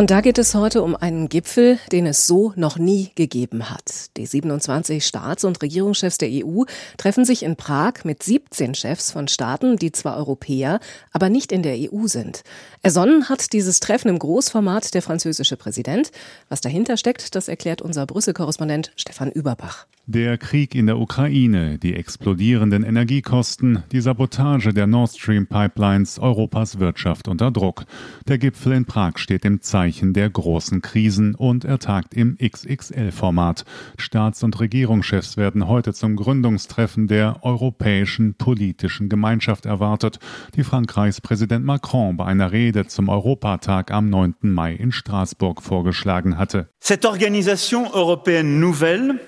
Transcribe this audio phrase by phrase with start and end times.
[0.00, 4.16] Und da geht es heute um einen Gipfel, den es so noch nie gegeben hat.
[4.16, 6.62] Die 27 Staats- und Regierungschefs der EU
[6.96, 10.80] treffen sich in Prag mit 17 Chefs von Staaten, die zwar Europäer,
[11.12, 12.44] aber nicht in der EU sind.
[12.80, 16.12] Ersonnen hat dieses Treffen im Großformat der französische Präsident.
[16.48, 19.86] Was dahinter steckt, das erklärt unser Brüssel-Korrespondent Stefan Überbach.
[20.06, 26.80] Der Krieg in der Ukraine, die explodierenden Energiekosten, die Sabotage der Nord Stream Pipelines, Europas
[26.80, 27.84] Wirtschaft unter Druck.
[28.26, 33.64] Der Gipfel in Prag steht im Zeichen der großen Krisen und er tagt im XXL-Format.
[33.98, 40.18] Staats- und Regierungschefs werden heute zum Gründungstreffen der Europäischen Politischen Gemeinschaft erwartet,
[40.54, 44.34] die Frankreichs Präsident Macron bei einer Rede zum Europatag am 9.
[44.42, 46.68] Mai in Straßburg vorgeschlagen hatte.
[46.80, 49.18] Cette organisation européenne nouvelle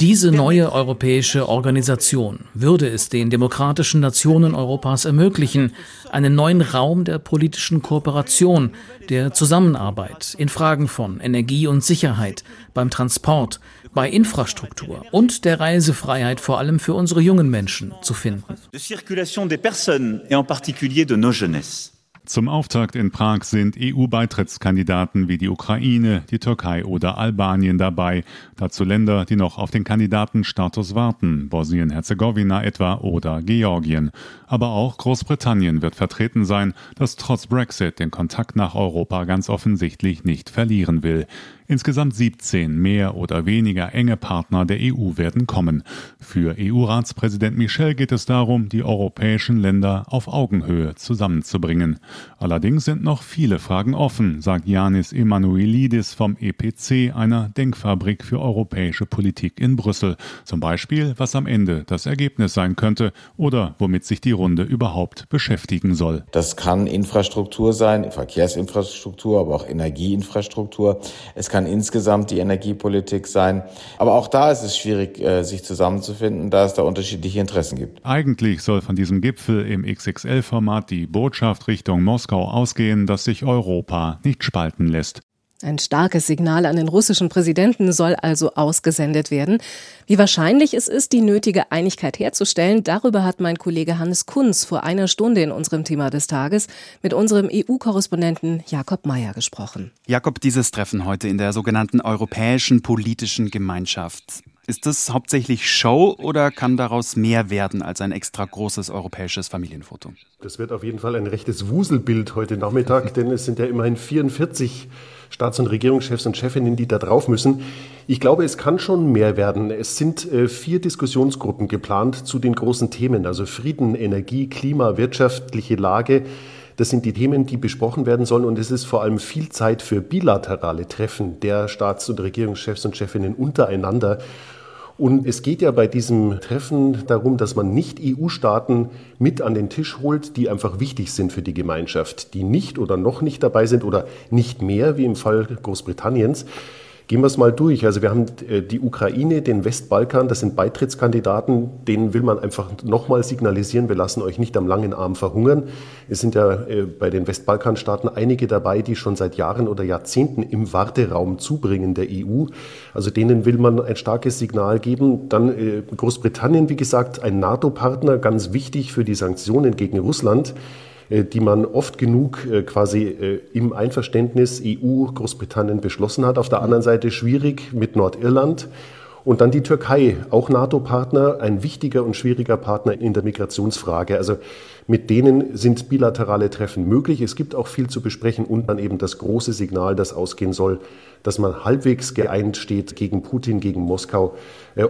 [0.00, 5.74] diese neue europäische Organisation würde es den demokratischen Nationen Europas ermöglichen,
[6.10, 8.70] einen neuen Raum der politischen Kooperation,
[9.10, 13.60] der Zusammenarbeit in Fragen von Energie und Sicherheit, beim Transport,
[13.94, 18.54] bei Infrastruktur und der Reisefreiheit vor allem für unsere jungen Menschen zu finden.
[18.72, 21.92] De circulation des personnes et en particulier de nos jeunesses.
[22.24, 28.22] Zum Auftakt in Prag sind EU-Beitrittskandidaten wie die Ukraine, die Türkei oder Albanien dabei.
[28.56, 34.12] Dazu Länder, die noch auf den Kandidatenstatus warten, Bosnien-Herzegowina etwa oder Georgien.
[34.46, 40.22] Aber auch Großbritannien wird vertreten sein, das trotz Brexit den Kontakt nach Europa ganz offensichtlich
[40.22, 41.26] nicht verlieren will.
[41.66, 45.82] Insgesamt 17 mehr oder weniger enge Partner der EU werden kommen.
[46.20, 51.98] Für EU-Ratspräsident Michel geht es darum, die europäischen Länder auf Augenhöhe zusammenzubringen.
[52.38, 59.06] Allerdings sind noch viele Fragen offen, sagt Yanis Emanuelidis vom EPC, einer Denkfabrik für europäische
[59.06, 60.16] Politik in Brüssel.
[60.44, 65.28] Zum Beispiel, was am Ende das Ergebnis sein könnte oder womit sich die Runde überhaupt
[65.28, 66.24] beschäftigen soll.
[66.32, 71.00] Das kann Infrastruktur sein, Verkehrsinfrastruktur, aber auch Energieinfrastruktur.
[71.34, 73.62] Es kann insgesamt die Energiepolitik sein.
[73.98, 78.04] Aber auch da ist es schwierig, äh, sich zusammenzufinden, da es da unterschiedliche Interessen gibt.
[78.04, 84.20] Eigentlich soll von diesem Gipfel im XXL-Format die Botschaft Richtung Moskau ausgehen, dass sich Europa
[84.24, 85.22] nicht spalten lässt.
[85.62, 89.58] Ein starkes Signal an den russischen Präsidenten soll also ausgesendet werden.
[90.08, 94.82] Wie wahrscheinlich es ist, die nötige Einigkeit herzustellen, darüber hat mein Kollege Hannes Kunz vor
[94.82, 96.66] einer Stunde in unserem Thema des Tages
[97.00, 99.92] mit unserem EU-Korrespondenten Jakob Mayer gesprochen.
[100.08, 104.42] Jakob, dieses Treffen heute in der sogenannten Europäischen Politischen Gemeinschaft.
[104.64, 110.12] Ist das hauptsächlich Show oder kann daraus mehr werden als ein extra großes europäisches Familienfoto?
[110.40, 113.96] Das wird auf jeden Fall ein rechtes Wuselbild heute Nachmittag, denn es sind ja immerhin
[113.96, 114.88] 44
[115.30, 117.62] Staats- und Regierungschefs und Chefinnen, die da drauf müssen.
[118.06, 119.72] Ich glaube, es kann schon mehr werden.
[119.72, 125.74] Es sind äh, vier Diskussionsgruppen geplant zu den großen Themen, also Frieden, Energie, Klima, wirtschaftliche
[125.74, 126.24] Lage.
[126.76, 128.44] Das sind die Themen, die besprochen werden sollen.
[128.44, 132.96] Und es ist vor allem viel Zeit für bilaterale Treffen der Staats- und Regierungschefs und
[132.96, 134.18] Chefinnen untereinander.
[134.98, 139.68] Und es geht ja bei diesem Treffen darum, dass man nicht EU-Staaten mit an den
[139.68, 143.66] Tisch holt, die einfach wichtig sind für die Gemeinschaft, die nicht oder noch nicht dabei
[143.66, 146.44] sind oder nicht mehr, wie im Fall Großbritanniens.
[147.08, 147.84] Gehen wir es mal durch.
[147.84, 152.70] Also wir haben äh, die Ukraine, den Westbalkan, das sind Beitrittskandidaten, denen will man einfach
[152.84, 155.64] nochmal signalisieren, wir lassen euch nicht am langen Arm verhungern.
[156.08, 160.42] Es sind ja äh, bei den Westbalkanstaaten einige dabei, die schon seit Jahren oder Jahrzehnten
[160.42, 162.46] im Warteraum zubringen der EU.
[162.94, 165.28] Also denen will man ein starkes Signal geben.
[165.28, 170.54] Dann äh, Großbritannien, wie gesagt, ein NATO-Partner, ganz wichtig für die Sanktionen gegen Russland.
[171.10, 176.38] Äh, die man oft genug äh, quasi äh, im Einverständnis EU, Großbritannien beschlossen hat.
[176.38, 178.68] Auf der anderen Seite schwierig mit Nordirland.
[179.24, 184.16] Und dann die Türkei, auch NATO-Partner, ein wichtiger und schwieriger Partner in der Migrationsfrage.
[184.16, 184.38] Also
[184.88, 187.20] mit denen sind bilaterale Treffen möglich.
[187.20, 190.80] Es gibt auch viel zu besprechen und dann eben das große Signal, das ausgehen soll,
[191.22, 194.34] dass man halbwegs geeint steht gegen Putin, gegen Moskau.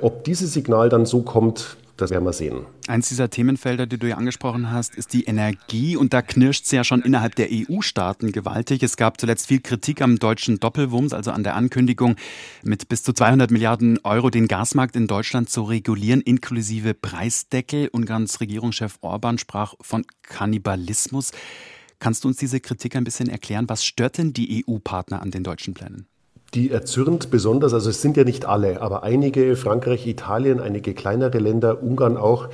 [0.00, 2.66] Ob dieses Signal dann so kommt, das werden wir sehen.
[2.88, 5.96] Eins dieser Themenfelder, die du ja angesprochen hast, ist die Energie.
[5.96, 8.82] Und da knirscht es ja schon innerhalb der EU-Staaten gewaltig.
[8.82, 12.16] Es gab zuletzt viel Kritik am deutschen Doppelwumms, also an der Ankündigung,
[12.62, 17.88] mit bis zu 200 Milliarden Euro den Gasmarkt in Deutschland zu regulieren, inklusive Preisdeckel.
[17.88, 21.32] Ungarns Regierungschef Orban sprach von Kannibalismus.
[21.98, 23.68] Kannst du uns diese Kritik ein bisschen erklären?
[23.68, 26.06] Was stört denn die EU-Partner an den deutschen Plänen?
[26.54, 31.38] Die erzürnt besonders, also es sind ja nicht alle, aber einige, Frankreich, Italien, einige kleinere
[31.38, 32.48] Länder, Ungarn auch,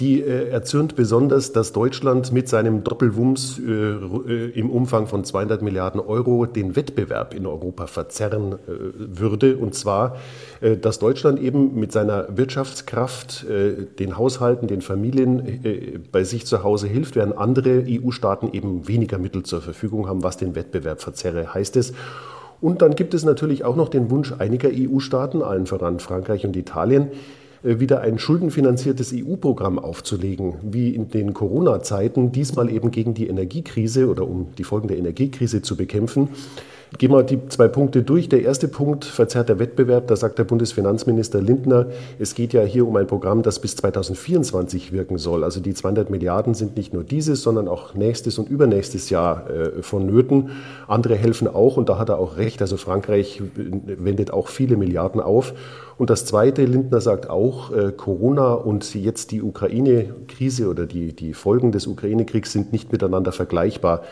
[0.00, 5.60] Die äh, erzürnt besonders, dass Deutschland mit seinem Doppelwumms äh, äh, im Umfang von 200
[5.60, 8.56] Milliarden Euro den Wettbewerb in Europa verzerren äh,
[8.96, 9.56] würde.
[9.56, 10.16] Und zwar,
[10.60, 16.62] äh, dass Deutschland eben mit seiner Wirtschaftskraft äh, den Haushalten, den Familien bei sich zu
[16.62, 21.54] Hause hilft, während andere EU-Staaten eben weniger Mittel zur Verfügung haben, was den Wettbewerb verzerre,
[21.54, 21.92] heißt es.
[22.60, 26.56] Und dann gibt es natürlich auch noch den Wunsch einiger EU-Staaten, allen voran Frankreich und
[26.56, 27.08] Italien,
[27.62, 34.08] äh, wieder ein schuldenfinanziertes EU-Programm aufzulegen, wie in den Corona-Zeiten, diesmal eben gegen die Energiekrise
[34.08, 36.30] oder um die Folgen der Energiekrise zu bekämpfen.
[36.96, 38.30] Gehen wir die zwei Punkte durch.
[38.30, 40.06] Der erste Punkt, verzerrter Wettbewerb.
[40.06, 41.86] Da sagt der Bundesfinanzminister Lindner,
[42.18, 45.44] es geht ja hier um ein Programm, das bis 2024 wirken soll.
[45.44, 49.82] Also die 200 Milliarden sind nicht nur dieses, sondern auch nächstes und übernächstes Jahr äh,
[49.82, 50.50] vonnöten.
[50.86, 52.62] Andere helfen auch und da hat er auch recht.
[52.62, 55.52] Also Frankreich wendet auch viele Milliarden auf.
[55.98, 61.34] Und das Zweite, Lindner sagt auch, äh, Corona und jetzt die Ukraine-Krise oder die, die
[61.34, 64.02] Folgen des Ukraine-Kriegs sind nicht miteinander vergleichbar.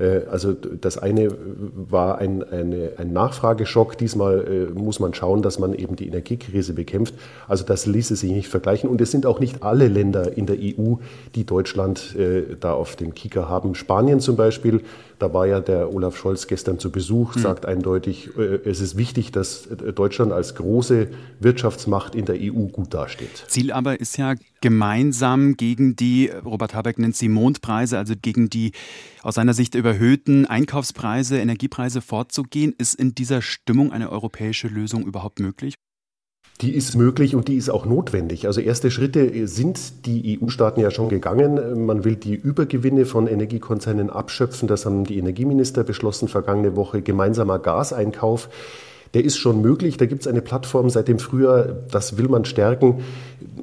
[0.00, 1.30] Äh, also das eine
[1.74, 3.98] war ein, eine, ein Nachfrageschock.
[3.98, 7.14] Diesmal äh, muss man schauen, dass man eben die Energiekrise bekämpft.
[7.46, 8.88] Also das ließe sich nicht vergleichen.
[8.88, 10.94] Und es sind auch nicht alle Länder in der EU,
[11.34, 13.74] die Deutschland äh, da auf dem Kieker haben.
[13.74, 14.80] Spanien zum Beispiel,
[15.18, 17.42] da war ja der Olaf Scholz gestern zu Besuch, hm.
[17.42, 18.30] sagt eindeutig,
[18.64, 21.08] es ist wichtig, dass Deutschland als große
[21.40, 23.44] Wirtschaftsmacht in der EU gut dasteht.
[23.48, 28.72] Ziel aber ist ja gemeinsam gegen die, Robert Habeck nennt sie Mondpreise, also gegen die
[29.22, 32.74] aus seiner Sicht überhöhten Einkaufspreise, Energiepreise vorzugehen.
[32.76, 35.74] Ist in dieser Stimmung eine europäische Lösung überhaupt möglich?
[36.60, 38.46] Die ist möglich und die ist auch notwendig.
[38.46, 41.86] Also erste Schritte sind die EU-Staaten ja schon gegangen.
[41.86, 44.68] Man will die Übergewinne von Energiekonzernen abschöpfen.
[44.68, 47.00] Das haben die Energieminister beschlossen vergangene Woche.
[47.00, 48.50] Gemeinsamer Gaseinkauf
[49.14, 49.96] der ist schon möglich.
[49.96, 53.02] Da gibt es eine Plattform seit dem Frühjahr, das will man stärken.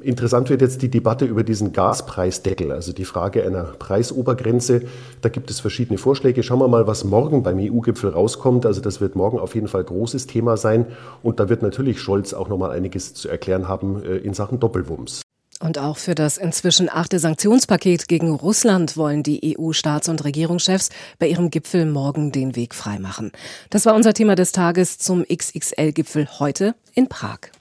[0.02, 4.82] Interessant wird jetzt die Debatte über diesen Gaspreisdeckel, also die Frage einer Preisobergrenze.
[5.20, 6.42] Da gibt es verschiedene Vorschläge.
[6.42, 8.66] Schauen wir mal, was morgen beim EU-Gipfel rauskommt.
[8.66, 10.86] Also das wird morgen auf jeden Fall großes Thema sein.
[11.22, 14.60] Und da wird natürlich Scholz auch noch mal einiges zu erklären haben äh, in Sachen
[14.60, 15.22] Doppelwumms.
[15.60, 21.26] Und auch für das inzwischen achte Sanktionspaket gegen Russland wollen die EU-Staats- und Regierungschefs bei
[21.26, 23.32] ihrem Gipfel morgen den Weg freimachen.
[23.70, 27.50] Das war unser Thema des Tages zum XXL-Gipfel heute in Prag.